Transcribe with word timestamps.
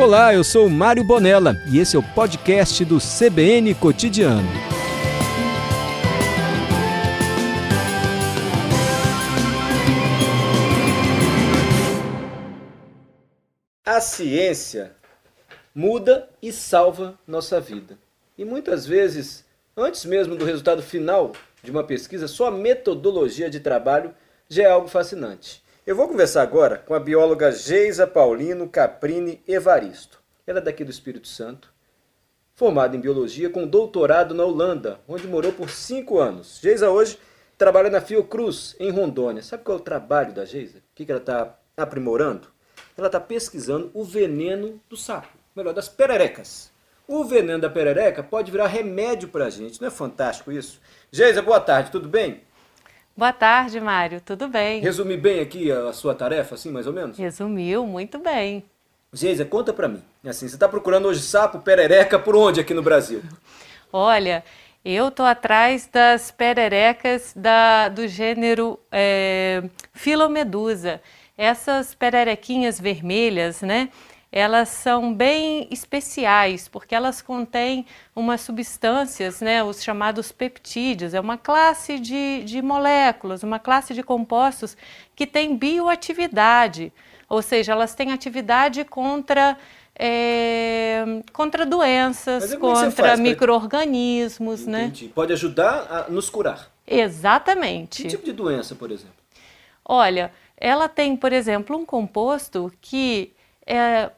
Olá, 0.00 0.32
eu 0.32 0.42
sou 0.42 0.66
Mário 0.70 1.04
Bonella 1.04 1.62
e 1.70 1.78
esse 1.78 1.94
é 1.94 1.98
o 1.98 2.02
podcast 2.02 2.82
do 2.86 2.96
CBN 2.96 3.74
Cotidiano. 3.74 4.48
A 13.84 14.00
ciência 14.00 14.96
muda 15.74 16.30
e 16.40 16.50
salva 16.50 17.18
nossa 17.26 17.60
vida. 17.60 17.98
E 18.38 18.44
muitas 18.44 18.86
vezes, 18.86 19.44
antes 19.76 20.06
mesmo 20.06 20.34
do 20.34 20.46
resultado 20.46 20.82
final 20.82 21.32
de 21.62 21.70
uma 21.70 21.84
pesquisa, 21.84 22.26
só 22.26 22.46
a 22.46 22.50
metodologia 22.50 23.50
de 23.50 23.60
trabalho 23.60 24.14
já 24.48 24.62
é 24.62 24.70
algo 24.70 24.88
fascinante. 24.88 25.62
Eu 25.90 25.96
vou 25.96 26.06
conversar 26.06 26.42
agora 26.42 26.78
com 26.78 26.94
a 26.94 27.00
bióloga 27.00 27.50
Geisa 27.50 28.06
Paulino 28.06 28.68
Caprini 28.68 29.42
Evaristo. 29.44 30.22
Ela 30.46 30.60
é 30.60 30.62
daqui 30.62 30.84
do 30.84 30.90
Espírito 30.92 31.26
Santo, 31.26 31.74
formada 32.54 32.96
em 32.96 33.00
biologia 33.00 33.50
com 33.50 33.66
doutorado 33.66 34.32
na 34.32 34.44
Holanda, 34.44 35.00
onde 35.08 35.26
morou 35.26 35.52
por 35.52 35.68
cinco 35.68 36.20
anos. 36.20 36.60
Geisa 36.62 36.90
hoje 36.90 37.18
trabalha 37.58 37.90
na 37.90 38.00
Fiocruz, 38.00 38.76
em 38.78 38.88
Rondônia. 38.92 39.42
Sabe 39.42 39.64
qual 39.64 39.78
é 39.78 39.80
o 39.80 39.82
trabalho 39.82 40.32
da 40.32 40.44
Geisa? 40.44 40.78
O 40.78 40.82
que 40.94 41.10
ela 41.10 41.20
está 41.20 41.58
aprimorando? 41.76 42.46
Ela 42.96 43.08
está 43.08 43.18
pesquisando 43.18 43.90
o 43.92 44.04
veneno 44.04 44.80
do 44.88 44.96
sapo, 44.96 45.36
melhor, 45.56 45.74
das 45.74 45.88
pererecas. 45.88 46.70
O 47.08 47.24
veneno 47.24 47.62
da 47.62 47.68
perereca 47.68 48.22
pode 48.22 48.52
virar 48.52 48.68
remédio 48.68 49.28
para 49.28 49.46
a 49.46 49.50
gente. 49.50 49.80
Não 49.80 49.88
é 49.88 49.90
fantástico 49.90 50.52
isso? 50.52 50.80
Geisa, 51.10 51.42
boa 51.42 51.58
tarde, 51.58 51.90
tudo 51.90 52.08
bem? 52.08 52.42
Boa 53.16 53.32
tarde, 53.32 53.80
Mário. 53.80 54.20
Tudo 54.20 54.48
bem? 54.48 54.80
Resumi 54.80 55.16
bem 55.16 55.40
aqui 55.40 55.70
a 55.70 55.92
sua 55.92 56.14
tarefa, 56.14 56.54
assim, 56.54 56.70
mais 56.70 56.86
ou 56.86 56.92
menos? 56.92 57.18
Resumiu 57.18 57.86
muito 57.86 58.18
bem. 58.18 58.64
Geisa, 59.12 59.44
conta 59.44 59.72
pra 59.72 59.88
mim. 59.88 60.02
Assim, 60.24 60.48
você 60.48 60.54
está 60.54 60.68
procurando 60.68 61.08
hoje 61.08 61.20
sapo, 61.20 61.58
perereca, 61.60 62.18
por 62.18 62.36
onde 62.36 62.60
aqui 62.60 62.72
no 62.72 62.82
Brasil? 62.82 63.22
Olha, 63.92 64.44
eu 64.84 65.10
tô 65.10 65.24
atrás 65.24 65.88
das 65.92 66.30
pererecas 66.30 67.32
da, 67.34 67.88
do 67.88 68.06
gênero 68.06 68.78
é, 68.90 69.62
Filomedusa. 69.92 71.00
Essas 71.36 71.94
pererequinhas 71.94 72.78
vermelhas, 72.80 73.62
né? 73.62 73.88
Elas 74.32 74.68
são 74.68 75.12
bem 75.12 75.66
especiais, 75.70 76.68
porque 76.68 76.94
elas 76.94 77.20
contêm 77.20 77.84
umas 78.14 78.40
substâncias, 78.40 79.40
né, 79.40 79.62
os 79.62 79.82
chamados 79.82 80.30
peptídeos, 80.30 81.14
é 81.14 81.20
uma 81.20 81.36
classe 81.36 81.98
de, 81.98 82.44
de 82.44 82.62
moléculas, 82.62 83.42
uma 83.42 83.58
classe 83.58 83.92
de 83.92 84.02
compostos 84.02 84.76
que 85.16 85.26
tem 85.26 85.56
bioatividade, 85.56 86.92
ou 87.28 87.42
seja, 87.42 87.72
elas 87.72 87.94
têm 87.94 88.12
atividade 88.12 88.84
contra 88.84 89.56
é, 90.02 91.04
contra 91.32 91.66
doenças, 91.66 92.52
é 92.52 92.56
contra 92.56 93.16
micro-organismos, 93.18 94.66
né? 94.66 94.90
Pode 95.14 95.32
ajudar 95.34 96.06
a 96.08 96.10
nos 96.10 96.30
curar. 96.30 96.70
Exatamente. 96.86 98.04
Que 98.04 98.08
tipo 98.08 98.24
de 98.24 98.32
doença, 98.32 98.74
por 98.74 98.90
exemplo? 98.90 99.14
Olha, 99.84 100.32
ela 100.56 100.88
tem, 100.88 101.14
por 101.16 101.32
exemplo, 101.32 101.76
um 101.76 101.84
composto 101.84 102.72
que 102.80 103.34
é 103.66 104.10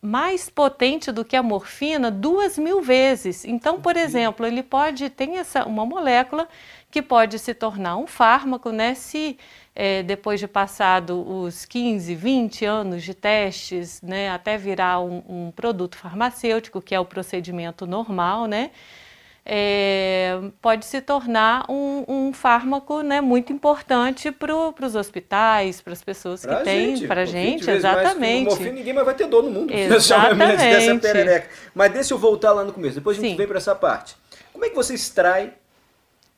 mais 0.00 0.48
potente 0.48 1.10
do 1.10 1.24
que 1.24 1.36
a 1.36 1.42
morfina 1.42 2.10
duas 2.10 2.56
mil 2.56 2.80
vezes. 2.80 3.44
Então, 3.44 3.80
por 3.80 3.96
exemplo, 3.96 4.46
ele 4.46 4.62
pode 4.62 5.10
tem 5.10 5.38
essa 5.38 5.64
uma 5.64 5.84
molécula 5.84 6.48
que 6.90 7.02
pode 7.02 7.38
se 7.38 7.52
tornar 7.54 7.96
um 7.96 8.06
fármaco, 8.06 8.70
né? 8.70 8.94
Se 8.94 9.38
é, 9.74 10.02
depois 10.02 10.40
de 10.40 10.48
passado 10.48 11.20
os 11.28 11.64
15, 11.64 12.14
20 12.14 12.64
anos 12.64 13.02
de 13.02 13.14
testes, 13.14 14.02
né, 14.02 14.28
até 14.30 14.56
virar 14.58 15.00
um, 15.00 15.22
um 15.28 15.50
produto 15.50 15.96
farmacêutico, 15.96 16.80
que 16.80 16.94
é 16.94 17.00
o 17.00 17.04
procedimento 17.04 17.86
normal, 17.86 18.46
né? 18.46 18.70
É, 19.52 20.38
pode 20.62 20.86
se 20.86 21.00
tornar 21.00 21.68
um, 21.68 22.04
um 22.06 22.32
fármaco 22.32 23.00
né, 23.02 23.20
muito 23.20 23.52
importante 23.52 24.30
para 24.30 24.54
os 24.54 24.94
hospitais, 24.94 25.80
para 25.80 25.92
as 25.92 26.04
pessoas 26.04 26.42
pra 26.42 26.58
que 26.58 26.62
têm, 26.62 27.08
para 27.08 27.22
a 27.22 27.24
gente, 27.24 27.68
exatamente. 27.68 28.44
Mais, 28.44 28.58
morfina, 28.58 28.70
ninguém 28.70 28.92
mais 28.92 29.04
vai 29.04 29.14
ter 29.16 29.26
dor 29.26 29.42
no 29.42 29.50
mundo. 29.50 29.74
Exatamente. 29.74 30.56
dessa 30.56 30.94
perereca. 31.00 31.48
Mas 31.74 31.92
deixa 31.92 32.14
eu 32.14 32.18
voltar 32.18 32.52
lá 32.52 32.62
no 32.62 32.72
começo, 32.72 32.94
depois 32.94 33.18
a 33.18 33.20
gente 33.20 33.32
Sim. 33.32 33.36
vem 33.36 33.48
para 33.48 33.56
essa 33.56 33.74
parte. 33.74 34.14
Como 34.52 34.64
é 34.64 34.68
que 34.68 34.76
você 34.76 34.94
extrai 34.94 35.52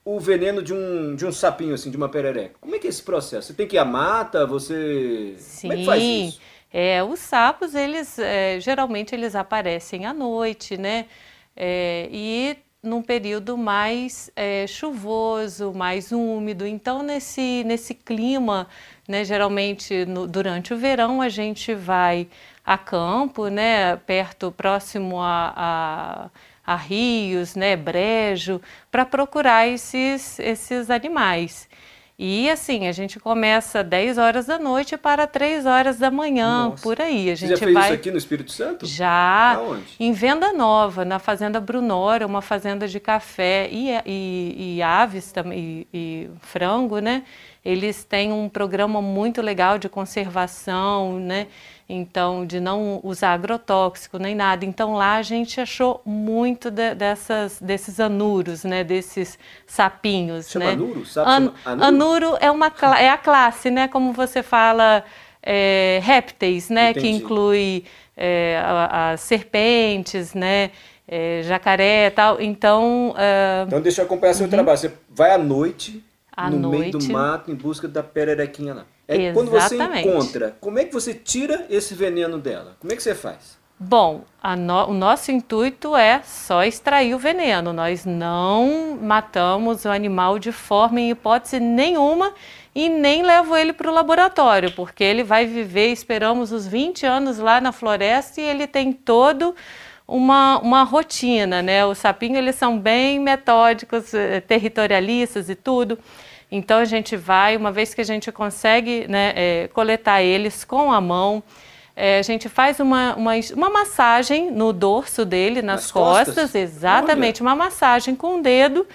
o 0.06 0.18
veneno 0.18 0.62
de 0.62 0.72
um, 0.72 1.14
de 1.14 1.26
um 1.26 1.32
sapinho, 1.32 1.74
assim, 1.74 1.90
de 1.90 1.98
uma 1.98 2.08
perereca? 2.08 2.54
Como 2.62 2.74
é 2.74 2.78
que 2.78 2.86
é 2.86 2.90
esse 2.90 3.02
processo? 3.02 3.48
Você 3.48 3.52
tem 3.52 3.68
que 3.68 3.76
ir 3.76 3.78
à 3.78 3.84
mata, 3.84 4.46
você... 4.46 5.34
Sim. 5.36 5.68
Como 5.68 5.72
é 5.74 5.76
que 5.76 5.84
faz 5.84 6.02
isso? 6.02 6.40
É, 6.72 7.04
os 7.04 7.20
sapos, 7.20 7.74
eles, 7.74 8.18
é, 8.18 8.58
geralmente, 8.58 9.14
eles 9.14 9.36
aparecem 9.36 10.06
à 10.06 10.14
noite, 10.14 10.78
né? 10.78 11.04
É, 11.54 12.08
e 12.10 12.56
num 12.82 13.00
período 13.00 13.56
mais 13.56 14.30
é, 14.34 14.66
chuvoso, 14.66 15.72
mais 15.72 16.10
úmido. 16.10 16.66
Então, 16.66 17.02
nesse, 17.02 17.62
nesse 17.64 17.94
clima, 17.94 18.66
né, 19.06 19.24
geralmente 19.24 20.04
no, 20.04 20.26
durante 20.26 20.74
o 20.74 20.76
verão, 20.76 21.22
a 21.22 21.28
gente 21.28 21.74
vai 21.74 22.26
a 22.64 22.76
campo, 22.76 23.48
né, 23.48 23.96
perto, 23.96 24.50
próximo 24.50 25.20
a, 25.20 26.30
a, 26.66 26.72
a 26.74 26.76
rios, 26.76 27.54
né, 27.54 27.76
brejo, 27.76 28.60
para 28.90 29.06
procurar 29.06 29.68
esses, 29.68 30.38
esses 30.40 30.90
animais. 30.90 31.68
E 32.18 32.48
assim, 32.50 32.86
a 32.86 32.92
gente 32.92 33.18
começa 33.18 33.82
10 33.82 34.18
horas 34.18 34.46
da 34.46 34.58
noite 34.58 34.96
para 34.96 35.26
3 35.26 35.66
horas 35.66 35.98
da 35.98 36.10
manhã, 36.10 36.68
Nossa. 36.68 36.82
por 36.82 37.00
aí. 37.00 37.30
A 37.30 37.34
gente 37.34 37.48
Você 37.48 37.56
já 37.56 37.64
fez 37.64 37.74
vai... 37.74 37.84
isso 37.84 37.94
aqui 37.94 38.10
no 38.10 38.18
Espírito 38.18 38.52
Santo? 38.52 38.86
Já. 38.86 39.54
Aonde? 39.54 39.96
Em 39.98 40.12
Venda 40.12 40.52
Nova, 40.52 41.04
na 41.04 41.18
Fazenda 41.18 41.60
Brunora, 41.60 42.26
uma 42.26 42.42
fazenda 42.42 42.86
de 42.86 43.00
café 43.00 43.68
e, 43.72 43.88
e, 44.06 44.76
e 44.76 44.82
aves 44.82 45.32
também, 45.32 45.86
e, 45.92 46.28
e 46.28 46.30
frango, 46.40 46.98
né? 46.98 47.24
Eles 47.64 48.02
têm 48.02 48.32
um 48.32 48.48
programa 48.48 49.00
muito 49.00 49.40
legal 49.40 49.78
de 49.78 49.88
conservação, 49.88 51.20
né? 51.20 51.46
Então, 51.88 52.44
de 52.44 52.58
não 52.58 53.00
usar 53.04 53.34
agrotóxico 53.34 54.18
nem 54.18 54.34
nada. 54.34 54.64
Então, 54.64 54.94
lá 54.94 55.16
a 55.16 55.22
gente 55.22 55.60
achou 55.60 56.00
muito 56.04 56.70
de, 56.70 56.94
dessas, 56.94 57.60
desses 57.60 58.00
anuros, 58.00 58.64
né? 58.64 58.82
Desses 58.82 59.38
sapinhos, 59.64 60.50
chama 60.50 60.64
né? 60.64 60.72
Anuro? 60.72 61.06
Sabe 61.06 61.30
An 61.30 61.52
anuro? 61.64 61.84
anuro 61.84 62.38
é, 62.40 62.50
uma, 62.50 62.72
é 62.98 63.10
a 63.10 63.18
classe, 63.18 63.70
né? 63.70 63.86
Como 63.86 64.12
você 64.12 64.42
fala, 64.42 65.04
é, 65.40 66.00
répteis, 66.02 66.68
né? 66.68 66.90
Entendi. 66.90 67.06
Que 67.06 67.12
inclui 67.12 67.84
é, 68.16 68.60
as 68.90 69.20
serpentes, 69.20 70.34
né? 70.34 70.70
É, 71.06 71.42
jacaré 71.44 72.06
e 72.06 72.10
tal. 72.10 72.40
Então. 72.40 73.10
Uh... 73.10 73.66
Então, 73.66 73.80
deixa 73.80 74.00
eu 74.00 74.06
acompanhar 74.06 74.34
seu 74.34 74.46
uhum. 74.46 74.50
trabalho. 74.50 74.78
Você 74.78 74.92
vai 75.10 75.30
à 75.30 75.38
noite 75.38 76.02
à 76.36 76.50
no 76.50 76.58
noite. 76.58 76.80
meio 76.80 76.92
do 76.92 77.12
mato 77.12 77.50
em 77.50 77.54
busca 77.54 77.86
da 77.86 78.02
pererequinha 78.02 78.74
lá. 78.74 78.86
É 79.06 79.16
Exatamente. 79.16 79.34
quando 79.34 79.50
você 79.50 79.76
encontra, 79.76 80.56
como 80.60 80.78
é 80.78 80.84
que 80.84 80.92
você 80.92 81.12
tira 81.12 81.66
esse 81.68 81.94
veneno 81.94 82.38
dela? 82.38 82.76
Como 82.80 82.92
é 82.92 82.96
que 82.96 83.02
você 83.02 83.14
faz? 83.14 83.60
Bom, 83.78 84.22
no, 84.58 84.90
o 84.90 84.94
nosso 84.94 85.32
intuito 85.32 85.96
é 85.96 86.22
só 86.22 86.62
extrair 86.62 87.14
o 87.14 87.18
veneno. 87.18 87.72
Nós 87.72 88.04
não 88.06 88.96
matamos 89.00 89.84
o 89.84 89.88
animal 89.88 90.38
de 90.38 90.52
forma 90.52 91.00
em 91.00 91.10
hipótese 91.10 91.58
nenhuma 91.58 92.32
e 92.74 92.88
nem 92.88 93.22
levo 93.22 93.56
ele 93.56 93.72
para 93.72 93.90
o 93.90 93.92
laboratório, 93.92 94.70
porque 94.70 95.02
ele 95.02 95.24
vai 95.24 95.46
viver, 95.46 95.88
esperamos, 95.88 96.52
os 96.52 96.66
20 96.66 97.04
anos 97.04 97.38
lá 97.38 97.60
na 97.60 97.72
floresta 97.72 98.40
e 98.40 98.44
ele 98.44 98.68
tem 98.68 98.92
todo 98.92 99.54
uma, 100.06 100.58
uma 100.58 100.82
rotina, 100.82 101.62
né? 101.62 101.84
Os 101.86 101.98
sapinhos, 101.98 102.38
eles 102.38 102.54
são 102.56 102.78
bem 102.78 103.18
metódicos, 103.18 104.12
eh, 104.14 104.40
territorialistas 104.40 105.48
e 105.48 105.54
tudo. 105.54 105.98
Então 106.50 106.78
a 106.78 106.84
gente 106.84 107.16
vai, 107.16 107.56
uma 107.56 107.72
vez 107.72 107.94
que 107.94 108.00
a 108.02 108.04
gente 108.04 108.30
consegue 108.30 109.06
né, 109.08 109.32
é, 109.34 109.68
coletar 109.72 110.22
eles 110.22 110.64
com 110.64 110.92
a 110.92 111.00
mão, 111.00 111.42
é, 111.96 112.18
a 112.18 112.22
gente 112.22 112.46
faz 112.46 112.78
uma, 112.78 113.14
uma, 113.16 113.32
uma, 113.54 113.70
massagem 113.70 114.50
no 114.50 114.70
dorso 114.70 115.24
dele, 115.24 115.62
nas, 115.62 115.82
nas 115.82 115.92
costas, 115.92 116.34
costas, 116.34 116.54
exatamente, 116.54 117.42
Olha. 117.42 117.50
uma 117.50 117.56
massagem 117.64 118.14
com 118.14 118.38
o 118.38 118.42
dedo 118.42 118.86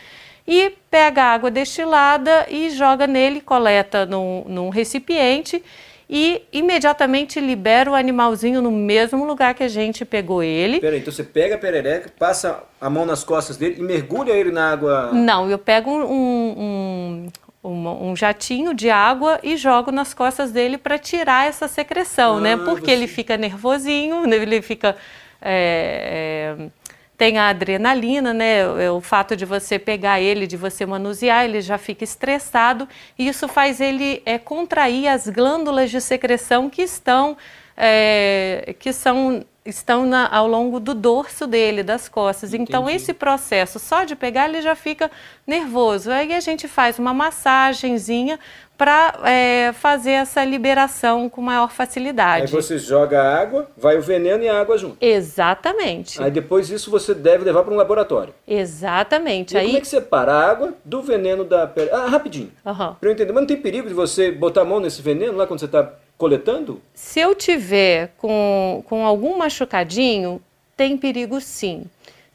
e 0.48 0.71
pega 0.89 1.24
a 1.24 1.33
água 1.33 1.50
destilada 1.50 2.45
e 2.48 2.69
joga 2.69 3.07
nele, 3.07 3.42
coleta 3.42 4.06
num, 4.06 4.44
num 4.48 4.69
recipiente 4.69 5.63
e 6.09 6.44
imediatamente 6.54 7.39
libera 7.39 7.92
o 7.92 7.95
animalzinho 7.95 8.62
no 8.62 8.71
mesmo 8.71 9.25
lugar 9.25 9.54
que 9.54 9.63
a 9.63 9.68
gente 9.68 10.06
pegou 10.06 10.42
ele. 10.42 10.80
Peraí, 10.80 11.00
então 11.00 11.12
você 11.12 11.24
pega 11.24 11.56
a 11.56 11.57
perereca, 11.57 12.12
passa 12.18 12.63
a 12.80 12.89
mão 12.89 13.06
nas 13.06 13.24
costas 13.24 13.57
dele 13.57 13.75
e 13.80 13.83
mergulha 13.83 14.31
ele 14.31 14.51
na 14.51 14.71
água? 14.71 15.12
Não, 15.12 15.50
eu 15.50 15.57
pego 15.57 15.92
um, 15.92 17.27
um, 17.62 17.69
um, 17.69 18.09
um 18.09 18.15
jatinho 18.15 18.74
de 18.74 18.89
água 18.89 19.39
e 19.44 19.57
jogo 19.57 19.92
nas 19.92 20.13
costas 20.13 20.51
dele 20.51 20.77
para 20.77 20.98
tirar 20.98 21.48
essa 21.48 21.68
secreção, 21.68 22.39
né? 22.39 22.53
ah, 22.53 22.57
né? 22.57 22.63
Porque 22.63 22.86
você... 22.86 22.92
ele 22.92 23.07
fica 23.07 23.36
nervosinho, 23.36 24.24
ele 24.33 24.62
fica... 24.62 24.95
É, 25.42 26.56
é, 26.57 26.87
tem 27.18 27.40
a 27.40 27.50
adrenalina, 27.50 28.31
né? 28.34 28.60
É 28.86 28.92
o 28.92 29.02
fato 29.02 29.36
de 29.36 29.44
você 29.44 29.80
pegar 29.80 30.22
ele, 30.22 30.46
de 30.46 30.56
você 30.56 30.86
manusear, 30.86 31.46
ele 31.46 31.62
já 31.62 31.78
fica 31.78 32.04
estressado 32.04 32.88
e 33.18 33.28
isso 33.28 33.48
faz 33.48 33.81
ele 33.81 34.22
é, 34.25 34.38
contrair 34.38 35.08
as 35.08 35.28
glândulas 35.28 35.90
de 35.90 36.00
secreção 36.00 36.69
que 36.69 36.84
estão, 36.84 37.36
é, 37.75 38.75
que 38.80 38.94
são 38.94 39.44
estão 39.68 40.06
na, 40.06 40.28
ao 40.28 40.48
longo 40.48 40.80
do 40.80 40.94
dorso 40.94 41.46
dele, 41.46 41.84
das 41.84 42.08
costas. 42.08 42.54
Então, 42.54 42.64
Entendi. 42.64 42.78
Então, 42.78 42.90
esse 42.90 43.14
processo 43.14 43.80
só 43.80 44.04
de 44.04 44.16
pegar, 44.16 44.48
ele 44.48 44.62
já 44.62 44.75
fica 44.75 45.10
nervoso. 45.46 46.12
Aí 46.12 46.34
a 46.34 46.40
gente 46.40 46.68
faz 46.68 47.00
uma 47.00 47.14
massagenzinha 47.14 48.40
para 48.78 49.19
é, 49.24 49.74
fazer 49.74 50.12
essa 50.12 50.44
liberação 50.46 51.28
com 51.30 51.42
maior 51.42 51.72
facilidade. 51.72 52.44
Aí 52.44 52.48
você 52.48 52.78
joga 52.78 53.22
a 53.22 53.42
água, 53.42 53.68
vai 53.75 53.98
o 53.98 54.02
veneno 54.02 54.44
e 54.44 54.48
a 54.48 54.60
água 54.60 54.78
junto. 54.78 54.98
Exatamente. 55.02 56.22
Aí 56.22 56.30
depois 56.30 56.70
isso 56.70 56.92
você 56.92 57.16
deve 57.16 57.44
levar 57.44 57.63
para 57.63 57.74
um 57.74 57.78
laboratório. 57.78 58.34
Exatamente. 58.48 59.56
E 59.56 59.58
aí... 59.58 59.66
como 59.66 59.78
é 59.78 59.81
que 59.81 59.88
separa 59.88 60.31
a 60.31 60.50
água 60.50 60.74
do 60.86 61.02
veneno 61.02 61.44
da 61.44 61.66
pele? 61.66 61.90
Ah, 61.92 62.06
rapidinho. 62.06 62.52
Uhum. 62.63 62.94
Para 62.94 63.10
eu 63.10 63.12
entender, 63.12 63.34
mas 63.34 63.42
não 63.42 63.48
tem 63.48 63.58
perigo 63.58 63.88
de 63.88 63.96
você 63.96 64.31
botar 64.31 64.62
a 64.62 64.66
mão 64.66 64.80
nesse 64.80 65.02
veneno 65.02 65.36
lá 65.36 65.48
quando 65.48 65.60
você 65.60 65.66
está 65.66 65.92
coletando? 66.18 66.81
Se 66.94 67.19
eu 67.19 67.36
tiver 67.36 68.14
com, 68.18 68.84
com 68.88 69.06
algum 69.06 69.38
machucadinho, 69.38 70.42
tem 70.75 70.98
perigo 70.98 71.40
sim. 71.40 71.86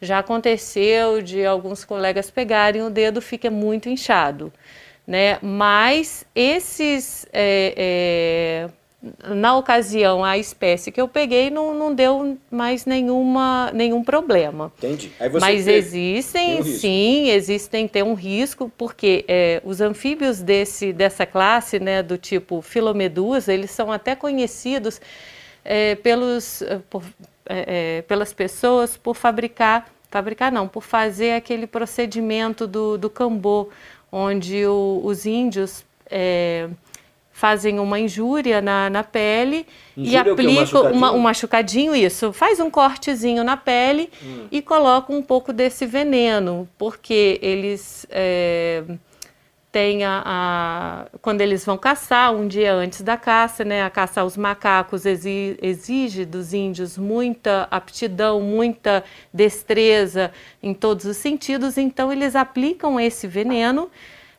Já 0.01 0.19
aconteceu 0.19 1.23
de 1.23 1.45
alguns 1.45 1.85
colegas 1.85 2.31
pegarem 2.31 2.83
o 2.83 2.91
dedo, 2.91 3.23
fica 3.23 3.51
muito 3.51 3.89
inchado 3.89 4.53
né? 5.07 5.39
Mas 5.43 6.25
esses, 6.35 7.27
é, 7.33 7.75
é, 7.77 8.71
na 9.35 9.57
ocasião, 9.57 10.25
a 10.25 10.39
espécie 10.39 10.93
que 10.93 11.01
eu 11.01 11.09
peguei 11.09 11.51
não, 11.51 11.75
não 11.75 11.93
deu 11.93 12.39
mais 12.49 12.87
nenhuma, 12.87 13.71
nenhum 13.75 14.05
problema. 14.05 14.73
Entendi. 14.79 15.13
Mas 15.41 15.67
existem, 15.67 16.61
um 16.61 16.65
sim, 16.65 17.29
existem, 17.31 17.89
tem 17.89 18.05
um 18.05 18.15
risco, 18.15 18.71
porque 18.79 19.25
é, 19.27 19.61
os 19.65 19.81
anfíbios 19.81 20.41
desse, 20.41 20.93
dessa 20.93 21.27
classe, 21.27 21.81
né, 21.81 22.01
do 22.01 22.17
tipo 22.17 22.63
filomedusa, 22.63 23.53
eles 23.53 23.73
são 23.73 23.91
até 23.91 24.15
conhecidos 24.15 25.01
é, 25.65 25.97
pelos, 25.97 26.63
é, 26.63 26.79
por, 26.89 27.03
é, 27.47 27.99
é, 27.99 28.03
pelas 28.03 28.33
pessoas 28.33 28.97
por 28.97 29.17
fabricar, 29.17 29.89
fabricar 30.11 30.53
não, 30.53 30.69
por 30.69 30.85
fazer 30.85 31.33
aquele 31.33 31.67
procedimento 31.67 32.69
do, 32.69 32.97
do 32.97 33.11
cambô, 33.11 33.69
onde 34.13 34.65
o, 34.65 35.01
os 35.03 35.27
índios 35.27 35.85
é, 36.09 36.69
fazem 37.43 37.81
uma 37.81 37.99
injúria 37.99 38.63
na, 38.63 38.89
na 38.89 39.03
pele 39.03 39.67
injúria 39.97 40.13
e 40.13 40.17
aplicam 40.17 40.85
um, 40.85 40.93
uma, 40.93 41.11
um 41.11 41.19
machucadinho, 41.19 41.93
isso, 41.93 42.33
faz 42.33 42.61
um 42.61 42.71
cortezinho 42.71 43.43
na 43.43 43.57
pele 43.57 44.09
hum. 44.23 44.47
e 44.49 44.63
coloca 44.63 45.13
um 45.13 45.21
pouco 45.21 45.53
desse 45.53 45.85
veneno, 45.85 46.69
porque 46.79 47.41
eles 47.43 48.07
é, 48.11 48.85
têm 49.73 50.05
a, 50.05 50.23
a, 50.25 51.07
quando 51.21 51.41
eles 51.41 51.65
vão 51.65 51.77
caçar, 51.77 52.33
um 52.33 52.47
dia 52.47 52.73
antes 52.73 53.01
da 53.01 53.17
caça, 53.17 53.65
né, 53.65 53.83
a 53.83 53.91
caça 53.91 54.21
aos 54.21 54.37
macacos 54.37 55.05
exige, 55.05 55.59
exige 55.61 56.25
dos 56.25 56.55
índios 56.55 56.97
muita 56.97 57.67
aptidão, 57.73 58.41
muita 58.41 59.03
destreza 59.35 60.31
em 60.63 60.73
todos 60.73 61.07
os 61.07 61.17
sentidos, 61.17 61.77
então 61.77 62.13
eles 62.13 62.37
aplicam 62.37 63.01
esse 63.01 63.27
veneno 63.27 63.91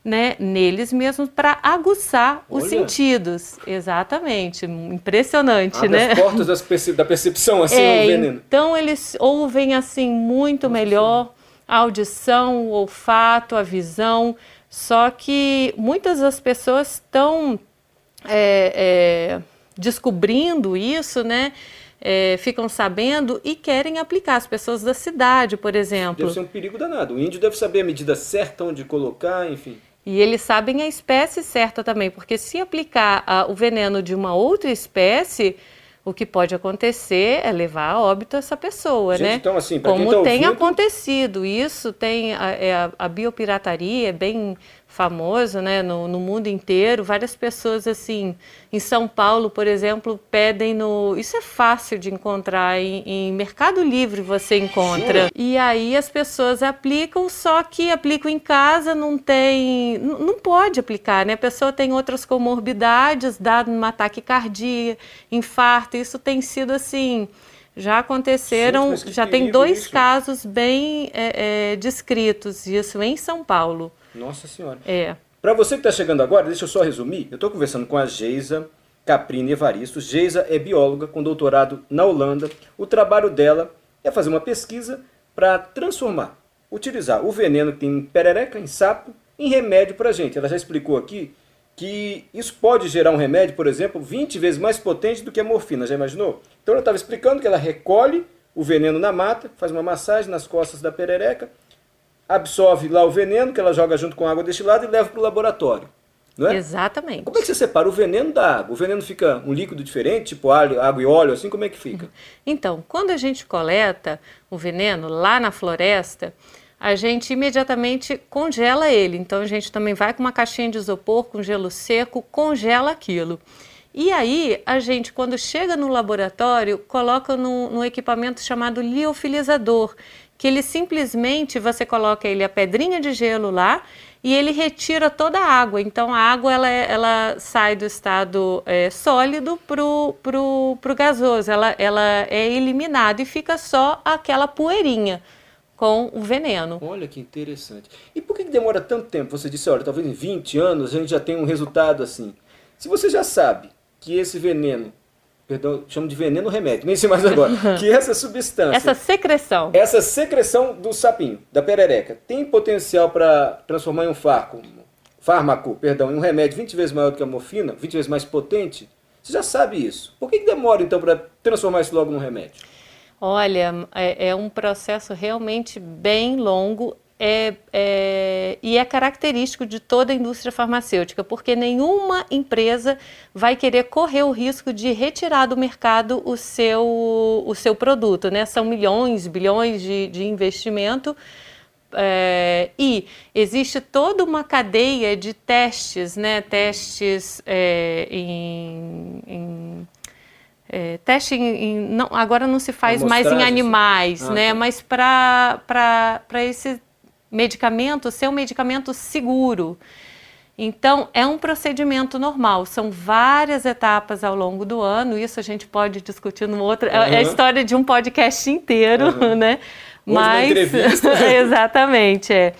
né, 0.03 0.35
neles 0.37 0.91
mesmos 0.91 1.29
para 1.29 1.57
aguçar 1.63 2.45
Olha. 2.49 2.63
os 2.63 2.69
sentidos. 2.69 3.57
Exatamente, 3.65 4.65
impressionante, 4.65 5.77
Abre 5.77 5.89
né? 5.89 6.11
As 6.11 6.19
portas 6.19 6.61
perce 6.61 6.93
da 6.93 7.05
percepção 7.05 7.63
assim 7.63 7.79
é, 7.79 8.01
no 8.01 8.07
veneno. 8.07 8.41
Então 8.47 8.75
eles 8.75 9.15
ouvem 9.19 9.73
assim 9.73 10.11
muito 10.11 10.67
Nossa, 10.67 10.73
melhor 10.73 11.33
a 11.67 11.77
audição, 11.77 12.67
o 12.67 12.71
olfato, 12.71 13.55
a 13.55 13.63
visão. 13.63 14.35
Só 14.69 15.09
que 15.09 15.73
muitas 15.77 16.19
das 16.19 16.39
pessoas 16.39 16.95
estão 16.95 17.59
é, 18.25 18.73
é, 18.75 19.41
descobrindo 19.77 20.75
isso, 20.75 21.23
né? 21.23 21.53
É, 22.05 22.35
ficam 22.37 22.67
sabendo 22.67 23.39
e 23.45 23.55
querem 23.55 23.97
aplicar. 23.97 24.35
As 24.35 24.45
pessoas 24.45 24.83
da 24.83 24.93
cidade, 24.93 25.55
por 25.55 25.73
exemplo. 25.73 26.17
Deve 26.17 26.33
ser 26.33 26.41
um 26.41 26.45
perigo 26.45 26.77
danado. 26.77 27.13
O 27.13 27.19
índio 27.19 27.39
deve 27.39 27.55
saber 27.55 27.79
a 27.79 27.83
medida 27.85 28.13
certa, 28.13 28.65
onde 28.65 28.83
colocar, 28.83 29.49
enfim. 29.49 29.77
E 30.05 30.19
eles 30.19 30.41
sabem 30.41 30.81
a 30.81 30.87
espécie 30.87 31.41
certa 31.43 31.83
também, 31.83 32.11
porque 32.11 32.37
se 32.37 32.59
aplicar 32.59 33.23
uh, 33.23 33.51
o 33.51 33.55
veneno 33.55 34.01
de 34.01 34.13
uma 34.13 34.35
outra 34.35 34.69
espécie, 34.69 35.55
o 36.03 36.13
que 36.13 36.25
pode 36.25 36.53
acontecer 36.53 37.39
é 37.43 37.51
levar 37.51 37.91
a 37.91 38.01
óbito 38.01 38.35
essa 38.35 38.57
pessoa, 38.57 39.15
Gente, 39.15 39.27
né? 39.27 39.35
Então, 39.35 39.55
assim, 39.55 39.79
Como 39.79 40.11
tá 40.11 40.21
tem 40.23 40.45
ouvindo... 40.45 40.51
acontecido, 40.51 41.45
isso 41.45 41.93
tem 41.93 42.35
a, 42.35 42.49
é 42.51 42.73
a, 42.73 42.91
a 42.99 43.07
biopirataria 43.07 44.09
é 44.09 44.11
bem 44.11 44.57
famoso, 44.93 45.59
né, 45.59 45.81
no, 45.81 46.07
no, 46.07 46.19
mundo 46.19 46.45
inteiro. 46.45 47.03
Várias 47.03 47.35
pessoas, 47.35 47.87
assim, 47.87 48.35
em 48.71 48.79
São 48.79 49.07
Paulo, 49.07 49.49
por 49.49 49.65
exemplo, 49.65 50.19
pedem 50.29 50.75
no. 50.75 51.15
Isso 51.17 51.35
é 51.35 51.41
fácil 51.41 51.97
de 51.97 52.13
encontrar, 52.13 52.79
em, 52.79 53.01
em 53.03 53.33
Mercado 53.33 53.81
Livre 53.81 54.21
você 54.21 54.55
encontra. 54.59 55.25
Sim. 55.25 55.31
E 55.35 55.57
aí 55.57 55.97
as 55.97 56.09
pessoas 56.09 56.61
aplicam, 56.61 57.27
só 57.27 57.63
que 57.63 57.89
aplicam 57.89 58.29
em 58.29 58.37
casa, 58.37 58.93
não 58.93 59.17
tem. 59.17 59.97
Não 59.97 60.37
pode 60.39 60.79
aplicar, 60.79 61.25
né? 61.25 61.33
A 61.33 61.37
pessoa 61.37 61.73
tem 61.73 61.91
outras 61.91 62.23
comorbidades, 62.23 63.39
dado 63.39 63.71
um 63.71 63.83
ataque 63.83 64.21
cardíaco, 64.21 65.01
infarto. 65.31 65.97
Isso 65.97 66.19
tem 66.19 66.39
sido 66.39 66.71
assim. 66.71 67.27
Já 67.75 67.97
aconteceram, 67.97 68.95
Gente, 68.95 69.11
já 69.11 69.25
tem 69.25 69.49
dois 69.49 69.79
isso. 69.79 69.91
casos 69.91 70.45
bem 70.45 71.09
é, 71.11 71.71
é, 71.71 71.75
descritos, 71.77 72.67
isso 72.67 73.01
em 73.01 73.17
São 73.17 73.43
Paulo. 73.43 73.91
Nossa 74.13 74.47
Senhora. 74.47 74.79
É. 74.85 75.15
Para 75.41 75.53
você 75.53 75.75
que 75.75 75.79
está 75.79 75.91
chegando 75.91 76.23
agora, 76.23 76.45
deixa 76.45 76.63
eu 76.63 76.67
só 76.69 76.81
resumir. 76.81 77.27
Eu 77.29 77.35
estou 77.35 77.51
conversando 77.51 77.85
com 77.85 77.97
a 77.97 78.05
Geisa 78.05 78.69
Caprini 79.05 79.51
Evaristo. 79.51 79.99
Geisa 79.99 80.45
é 80.49 80.57
bióloga 80.57 81.07
com 81.07 81.21
doutorado 81.21 81.83
na 81.89 82.05
Holanda. 82.05 82.49
O 82.77 82.85
trabalho 82.85 83.29
dela 83.29 83.73
é 84.03 84.11
fazer 84.11 84.29
uma 84.29 84.39
pesquisa 84.39 85.01
para 85.35 85.57
transformar, 85.59 86.37
utilizar 86.71 87.25
o 87.25 87.31
veneno 87.31 87.73
que 87.73 87.79
tem 87.79 87.89
em 87.89 88.01
perereca, 88.01 88.59
em 88.59 88.67
sapo, 88.67 89.11
em 89.37 89.49
remédio 89.49 89.95
para 89.95 90.09
a 90.09 90.13
gente. 90.13 90.37
Ela 90.37 90.47
já 90.47 90.55
explicou 90.55 90.95
aqui 90.95 91.33
que 91.75 92.25
isso 92.33 92.55
pode 92.61 92.87
gerar 92.87 93.11
um 93.11 93.17
remédio, 93.17 93.55
por 93.55 93.67
exemplo, 93.67 93.99
20 93.99 94.37
vezes 94.37 94.59
mais 94.59 94.77
potente 94.77 95.23
do 95.23 95.31
que 95.31 95.39
a 95.39 95.43
morfina. 95.43 95.87
Já 95.87 95.95
imaginou? 95.95 96.41
Então 96.61 96.73
ela 96.73 96.81
estava 96.81 96.95
explicando 96.95 97.41
que 97.41 97.47
ela 97.47 97.57
recolhe 97.57 98.25
o 98.55 98.63
veneno 98.63 98.99
na 98.99 99.11
mata, 99.11 99.49
faz 99.57 99.71
uma 99.71 99.81
massagem 99.81 100.29
nas 100.29 100.45
costas 100.45 100.81
da 100.81 100.91
perereca 100.91 101.49
absorve 102.27 102.87
lá 102.87 103.03
o 103.03 103.11
veneno 103.11 103.53
que 103.53 103.59
ela 103.59 103.73
joga 103.73 103.97
junto 103.97 104.15
com 104.15 104.27
a 104.27 104.31
água 104.31 104.43
destilada 104.43 104.85
e 104.85 104.89
leva 104.89 105.09
para 105.09 105.19
o 105.19 105.23
laboratório. 105.23 105.89
Não 106.37 106.47
é? 106.47 106.55
Exatamente. 106.55 107.23
Como 107.23 107.37
é 107.37 107.41
que 107.41 107.47
você 107.47 107.53
separa 107.53 107.87
o 107.87 107.91
veneno 107.91 108.31
da 108.31 108.57
água? 108.57 108.73
O 108.73 108.75
veneno 108.75 109.01
fica 109.01 109.43
um 109.45 109.53
líquido 109.53 109.83
diferente, 109.83 110.35
tipo 110.35 110.49
água 110.49 111.01
e 111.01 111.05
óleo, 111.05 111.33
assim? 111.33 111.49
Como 111.49 111.63
é 111.63 111.69
que 111.69 111.77
fica? 111.77 112.09
Então, 112.45 112.83
quando 112.87 113.11
a 113.11 113.17
gente 113.17 113.45
coleta 113.45 114.19
o 114.49 114.57
veneno 114.57 115.07
lá 115.07 115.39
na 115.39 115.51
floresta, 115.51 116.33
a 116.79 116.95
gente 116.95 117.31
imediatamente 117.31 118.19
congela 118.29 118.89
ele. 118.89 119.15
Então, 119.15 119.41
a 119.41 119.45
gente 119.45 119.71
também 119.71 119.93
vai 119.93 120.13
com 120.13 120.21
uma 120.21 120.31
caixinha 120.31 120.69
de 120.69 120.77
isopor 120.77 121.25
com 121.25 121.41
gelo 121.41 121.69
seco, 121.69 122.21
congela 122.31 122.91
aquilo. 122.91 123.39
E 123.93 124.11
aí, 124.11 124.61
a 124.65 124.79
gente, 124.79 125.13
quando 125.13 125.37
chega 125.37 125.77
no 125.77 125.87
laboratório, 125.87 126.79
coloca 126.79 127.37
num, 127.37 127.85
equipamento 127.85 128.41
chamado 128.41 128.81
liofilizador, 128.81 129.95
que 130.43 130.47
ele 130.49 130.61
simplesmente 130.61 131.57
você 131.57 131.85
coloca 131.85 132.27
ele 132.27 132.43
a 132.43 132.49
pedrinha 132.49 132.99
de 132.99 133.13
gelo 133.13 133.49
lá 133.49 133.81
e 134.21 134.35
ele 134.35 134.51
retira 134.51 135.09
toda 135.09 135.39
a 135.39 135.45
água. 135.45 135.79
Então 135.79 136.13
a 136.13 136.17
água 136.17 136.51
ela, 136.51 136.69
é, 136.69 136.91
ela 136.91 137.35
sai 137.39 137.77
do 137.77 137.85
estado 137.85 138.61
é, 138.65 138.89
sólido 138.89 139.57
pro, 139.65 140.17
pro 140.21 140.95
gasoso, 140.97 141.49
ela, 141.49 141.73
ela 141.77 142.27
é 142.29 142.51
eliminada 142.51 143.21
e 143.21 143.25
fica 143.25 143.57
só 143.57 144.01
aquela 144.03 144.45
poeirinha 144.45 145.23
com 145.77 146.11
o 146.11 146.19
veneno. 146.19 146.77
Olha 146.81 147.07
que 147.07 147.21
interessante. 147.21 147.89
E 148.13 148.21
por 148.21 148.35
que 148.35 148.43
demora 148.43 148.81
tanto 148.81 149.05
tempo? 149.05 149.37
Você 149.37 149.49
disse, 149.49 149.69
olha, 149.69 149.81
talvez 149.81 150.05
em 150.05 150.11
20 150.11 150.59
anos 150.59 150.93
a 150.93 150.99
gente 150.99 151.09
já 151.09 151.21
tenha 151.21 151.39
um 151.39 151.45
resultado 151.45 152.03
assim. 152.03 152.35
Se 152.77 152.89
você 152.89 153.09
já 153.09 153.23
sabe 153.23 153.69
que 153.97 154.17
esse 154.17 154.37
veneno 154.37 154.91
perdão, 155.53 155.83
chamo 155.87 156.07
de 156.07 156.15
veneno 156.15 156.49
remédio, 156.49 156.85
nem 156.85 156.95
sei 156.95 157.07
mais 157.07 157.23
agora, 157.25 157.53
que 157.79 157.91
essa 157.91 158.13
substância, 158.13 158.75
essa 158.75 158.93
secreção, 158.95 159.69
essa 159.73 160.01
secreção 160.01 160.73
do 160.73 160.91
sapinho, 160.91 161.39
da 161.51 161.61
perereca, 161.61 162.17
tem 162.27 162.43
potencial 162.43 163.09
para 163.11 163.61
transformar 163.67 164.05
em 164.05 164.07
um 164.07 164.15
fármaco, 164.15 164.61
fármaco, 165.19 165.75
perdão, 165.75 166.11
em 166.11 166.15
um 166.15 166.19
remédio 166.19 166.57
20 166.57 166.75
vezes 166.75 166.91
maior 166.91 167.11
do 167.11 167.17
que 167.17 167.23
a 167.23 167.25
morfina, 167.25 167.73
20 167.73 167.93
vezes 167.93 168.07
mais 168.07 168.25
potente? 168.25 168.89
Você 169.21 169.33
já 169.33 169.43
sabe 169.43 169.77
isso. 169.77 170.15
Por 170.19 170.29
que, 170.29 170.39
que 170.39 170.45
demora 170.45 170.81
então 170.81 170.99
para 170.99 171.23
transformar 171.41 171.81
isso 171.81 171.95
logo 171.95 172.11
num 172.11 172.17
remédio? 172.17 172.61
Olha, 173.21 173.87
é, 173.95 174.29
é 174.29 174.35
um 174.35 174.49
processo 174.49 175.13
realmente 175.13 175.79
bem 175.79 176.35
longo 176.35 176.97
é, 177.19 177.53
é, 177.71 178.57
e 178.61 178.77
é 178.77 178.83
característico 178.83 179.65
de 179.65 179.79
toda 179.79 180.11
a 180.11 180.15
indústria 180.15 180.51
farmacêutica, 180.51 181.23
porque 181.23 181.55
nenhuma 181.55 182.25
empresa 182.29 182.97
vai 183.33 183.55
querer 183.55 183.83
correr 183.85 184.23
o 184.23 184.31
risco 184.31 184.73
de 184.73 184.91
retirar 184.91 185.45
do 185.45 185.55
mercado 185.55 186.21
o 186.25 186.35
seu, 186.35 187.43
o 187.45 187.55
seu 187.55 187.75
produto. 187.75 188.29
Né? 188.29 188.45
São 188.45 188.65
milhões, 188.65 189.27
bilhões 189.27 189.81
de, 189.81 190.07
de 190.07 190.23
investimento. 190.25 191.15
É, 191.95 192.71
e 192.77 193.05
existe 193.35 193.79
toda 193.79 194.23
uma 194.23 194.43
cadeia 194.43 195.15
de 195.15 195.33
testes, 195.33 196.17
né? 196.17 196.41
testes 196.41 197.41
é, 197.45 198.07
em, 198.09 199.21
em 199.27 199.87
é, 200.67 200.97
teste 201.05 201.35
em, 201.35 201.77
não, 201.77 202.07
agora 202.11 202.47
não 202.47 202.57
se 202.57 202.73
faz 202.73 203.03
mais 203.03 203.27
em 203.27 203.43
animais, 203.43 204.27
ah, 204.27 204.33
né? 204.33 204.47
Tá. 204.49 204.55
Mas 204.55 204.81
para 204.81 206.43
esse 206.43 206.81
medicamento 207.33 208.11
ser 208.11 208.29
um 208.29 208.31
medicamento 208.31 208.93
seguro. 208.93 209.77
Então, 210.55 211.09
é 211.15 211.25
um 211.25 211.35
procedimento 211.35 212.19
normal, 212.19 212.67
são 212.67 212.91
várias 212.91 213.65
etapas 213.65 214.23
ao 214.23 214.35
longo 214.35 214.63
do 214.63 214.79
ano, 214.81 215.17
isso 215.17 215.39
a 215.39 215.43
gente 215.43 215.65
pode 215.65 215.99
discutir 215.99 216.47
no 216.47 216.61
outro. 216.61 216.87
Uhum. 216.87 216.95
É 216.95 217.17
a 217.17 217.21
história 217.23 217.63
de 217.63 217.75
um 217.75 217.83
podcast 217.83 218.49
inteiro, 218.51 219.05
uhum. 219.05 219.35
né? 219.35 219.59
Mas. 220.05 220.53
exatamente, 221.41 222.31
é. 222.31 222.53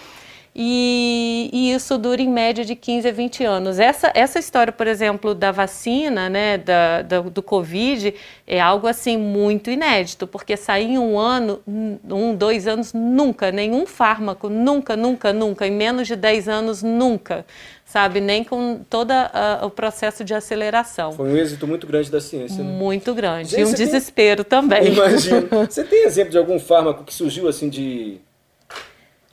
E, 0.56 1.50
e, 1.52 1.74
isso 1.74 1.98
dura 1.98 2.22
em 2.22 2.30
média 2.30 2.64
de 2.64 2.76
15 2.76 3.08
a 3.08 3.12
20 3.12 3.44
anos. 3.44 3.80
Essa, 3.80 4.12
essa 4.14 4.38
história, 4.38 4.72
por 4.72 4.86
exemplo, 4.86 5.34
da 5.34 5.52
vacina, 5.52 6.30
né, 6.30 6.60
da, 6.60 7.02
da, 7.02 7.22
do 7.22 7.42
Covid, 7.42 8.14
é 8.46 8.62
algo 8.62 8.86
assim 8.86 9.18
muito 9.18 9.72
inédito, 9.72 10.28
porque 10.28 10.56
sair 10.56 10.92
em 10.92 10.98
um 11.00 11.18
ano, 11.18 11.60
um, 11.66 12.36
dois 12.36 12.68
anos, 12.68 12.94
nunca, 12.94 13.52
nenhum 13.52 13.88
fármaco, 13.88 14.48
nunca, 14.48 14.96
nunca, 14.96 15.34
nunca, 15.34 15.66
em 15.66 15.72
menos 15.72 16.08
de 16.08 16.16
10 16.16 16.48
anos, 16.48 16.84
nunca, 16.84 17.44
sabe? 17.84 18.22
Nem 18.22 18.44
com 18.44 18.82
todo 18.88 19.12
o 19.64 19.72
processo 19.72 20.24
de 20.24 20.36
aceleração. 20.36 21.14
Foi 21.14 21.32
um 21.32 21.36
êxito 21.36 21.66
muito 21.66 21.88
grande 21.88 22.12
da 22.12 22.22
ciência. 22.22 22.64
Né? 22.64 22.72
Muito 22.72 23.16
grande. 23.16 23.50
Gente, 23.50 23.62
e 23.62 23.66
um 23.66 23.74
desespero 23.74 24.44
tem... 24.44 24.60
também. 24.60 24.94
Imagino. 24.94 25.48
Você 25.68 25.84
tem 25.84 26.06
exemplo 26.06 26.30
de 26.30 26.38
algum 26.38 26.60
fármaco 26.60 27.04
que 27.04 27.14
surgiu 27.14 27.48
assim 27.48 27.70
de 27.70 28.22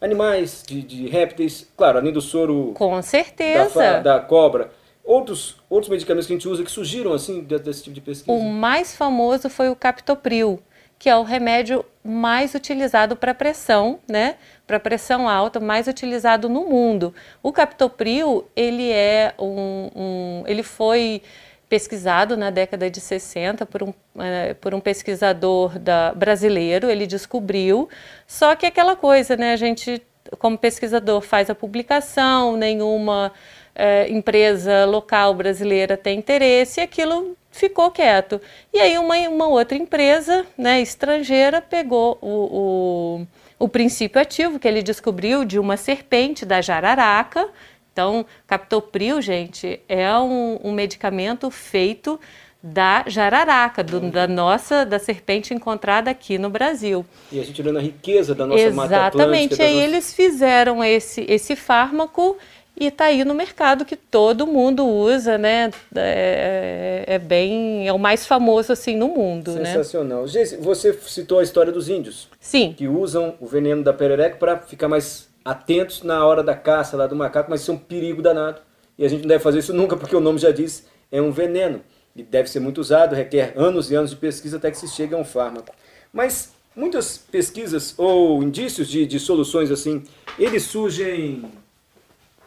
animais, 0.01 0.63
de, 0.67 0.83
de 0.83 1.09
répteis, 1.09 1.69
claro, 1.77 1.99
além 1.99 2.13
do 2.13 2.21
soro. 2.21 2.73
Com 2.75 3.01
certeza. 3.03 3.79
Da, 3.79 3.99
da, 4.01 4.21
cobra. 4.21 4.71
Outros, 5.05 5.57
outros 5.69 5.91
medicamentos 5.91 6.27
que 6.27 6.33
a 6.33 6.37
gente 6.37 6.49
usa 6.49 6.63
que 6.63 6.71
surgiram 6.71 7.13
assim 7.13 7.43
desse 7.43 7.85
tipo 7.85 7.95
de 7.95 8.01
pesquisa? 8.01 8.33
O 8.33 8.45
mais 8.45 8.97
famoso 8.97 9.51
foi 9.51 9.69
o 9.69 9.77
captopril, 9.77 10.61
que 10.99 11.09
é 11.09 11.17
o 11.17 11.23
remédio 11.23 11.85
mais 12.05 12.55
utilizado 12.55 13.17
para 13.17 13.35
pressão, 13.35 13.99
né? 14.09 14.37
Para 14.67 14.79
pressão 14.79 15.29
alta, 15.29 15.59
mais 15.59 15.87
utilizado 15.87 16.49
no 16.49 16.65
mundo. 16.65 17.15
O 17.43 17.53
captopril, 17.53 18.47
ele 18.55 18.91
é 18.91 19.35
um, 19.39 19.91
um 19.97 20.45
ele 20.47 20.63
foi 20.63 21.23
pesquisado 21.71 22.37
na 22.37 22.51
década 22.51 22.91
de 22.91 23.01
60 23.01 23.65
por 23.65 23.85
um, 23.85 23.95
é, 24.19 24.55
por 24.55 24.75
um 24.75 24.81
pesquisador 24.81 25.79
da, 25.79 26.13
brasileiro, 26.13 26.91
ele 26.91 27.07
descobriu, 27.07 27.89
só 28.27 28.57
que 28.57 28.67
aquela 28.67 28.97
coisa, 28.97 29.37
né, 29.37 29.53
a 29.53 29.57
gente, 29.57 30.03
como 30.41 30.59
pesquisador, 30.59 31.21
faz 31.21 31.49
a 31.49 31.55
publicação, 31.55 32.57
nenhuma 32.57 33.33
é, 33.73 34.11
empresa 34.11 34.85
local 34.85 35.33
brasileira 35.33 35.97
tem 35.97 36.19
interesse, 36.19 36.81
e 36.81 36.83
aquilo 36.83 37.37
ficou 37.53 37.89
quieto. 37.93 38.41
E 38.75 38.81
aí 38.81 38.99
uma, 38.99 39.17
uma 39.29 39.47
outra 39.47 39.79
empresa 39.79 40.45
né, 40.59 40.81
estrangeira 40.81 41.63
pegou 41.63 42.19
o, 42.21 43.21
o, 43.61 43.65
o 43.65 43.69
princípio 43.69 44.21
ativo 44.21 44.59
que 44.59 44.67
ele 44.67 44.83
descobriu 44.83 45.45
de 45.45 45.57
uma 45.57 45.77
serpente 45.77 46.45
da 46.45 46.61
jararaca, 46.61 47.49
então, 47.93 48.25
captopril, 48.47 49.21
gente, 49.21 49.81
é 49.89 50.13
um, 50.17 50.59
um 50.63 50.73
medicamento 50.73 51.51
feito 51.51 52.19
da 52.63 53.05
jararaca, 53.07 53.83
do, 53.83 54.01
da 54.11 54.29
nossa, 54.29 54.85
da 54.85 54.99
serpente 54.99 55.55
encontrada 55.55 56.11
aqui 56.11 56.37
no 56.37 56.51
Brasil. 56.51 57.05
E 57.33 57.41
a 57.41 57.45
gente 57.45 57.61
olhando 57.63 57.79
a 57.79 57.83
riqueza 57.83 58.35
da 58.35 58.47
nossa 58.47 58.61
Exatamente. 58.61 58.93
mata 58.93 59.17
Exatamente, 59.17 59.63
aí 59.63 59.75
nossa... 59.75 59.87
eles 59.87 60.15
fizeram 60.15 60.85
esse, 60.85 61.25
esse 61.27 61.57
fármaco 61.57 62.37
e 62.79 62.87
está 62.87 63.07
aí 63.07 63.25
no 63.25 63.35
mercado 63.35 63.85
que 63.85 63.97
todo 63.97 64.47
mundo 64.47 64.87
usa, 64.87 65.37
né? 65.37 65.71
É, 65.95 67.05
é, 67.07 67.19
bem, 67.19 67.89
é 67.89 67.93
o 67.93 67.99
mais 67.99 68.27
famoso 68.27 68.73
assim 68.73 68.95
no 68.97 69.09
mundo, 69.09 69.53
né? 69.55 69.67
Sensacional. 69.67 70.25
né? 70.25 70.45
você 70.61 70.93
citou 70.93 71.39
a 71.39 71.43
história 71.43 71.73
dos 71.73 71.89
índios. 71.89 72.29
Sim. 72.39 72.75
Que 72.77 72.89
usam 72.89 73.35
o 73.41 73.47
veneno 73.47 73.83
da 73.83 73.93
perereca 73.93 74.37
para 74.37 74.59
ficar 74.59 74.89
mais 74.89 75.30
atentos 75.51 76.03
na 76.03 76.25
hora 76.25 76.43
da 76.43 76.55
caça 76.55 76.97
lá 76.97 77.07
do 77.07 77.17
macaco, 77.17 77.51
mas 77.51 77.63
isso 77.63 77.71
é 77.71 77.75
um 77.75 77.79
perigo 77.79 78.23
danado. 78.23 78.61
E 78.97 79.05
a 79.05 79.09
gente 79.09 79.23
não 79.23 79.29
deve 79.29 79.43
fazer 79.43 79.59
isso 79.59 79.73
nunca, 79.73 79.97
porque 79.97 80.15
o 80.15 80.21
nome 80.21 80.39
já 80.39 80.51
diz, 80.51 80.87
é 81.11 81.21
um 81.21 81.33
veneno. 81.33 81.83
E 82.15 82.23
deve 82.23 82.49
ser 82.49 82.61
muito 82.61 82.81
usado, 82.81 83.15
requer 83.15 83.55
anos 83.57 83.91
e 83.91 83.95
anos 83.95 84.11
de 84.11 84.17
pesquisa 84.17 84.59
até 84.59 84.71
que 84.71 84.77
se 84.77 84.89
chegue 84.89 85.15
a 85.15 85.17
um 85.17 85.25
fármaco. 85.25 85.75
Mas 86.13 86.53
muitas 86.75 87.19
pesquisas 87.19 87.95
ou 87.99 88.43
indícios 88.43 88.89
de, 88.89 89.07
de 89.07 89.19
soluções 89.19 89.71
assim, 89.71 90.05
eles 90.39 90.65
surgem 90.65 91.51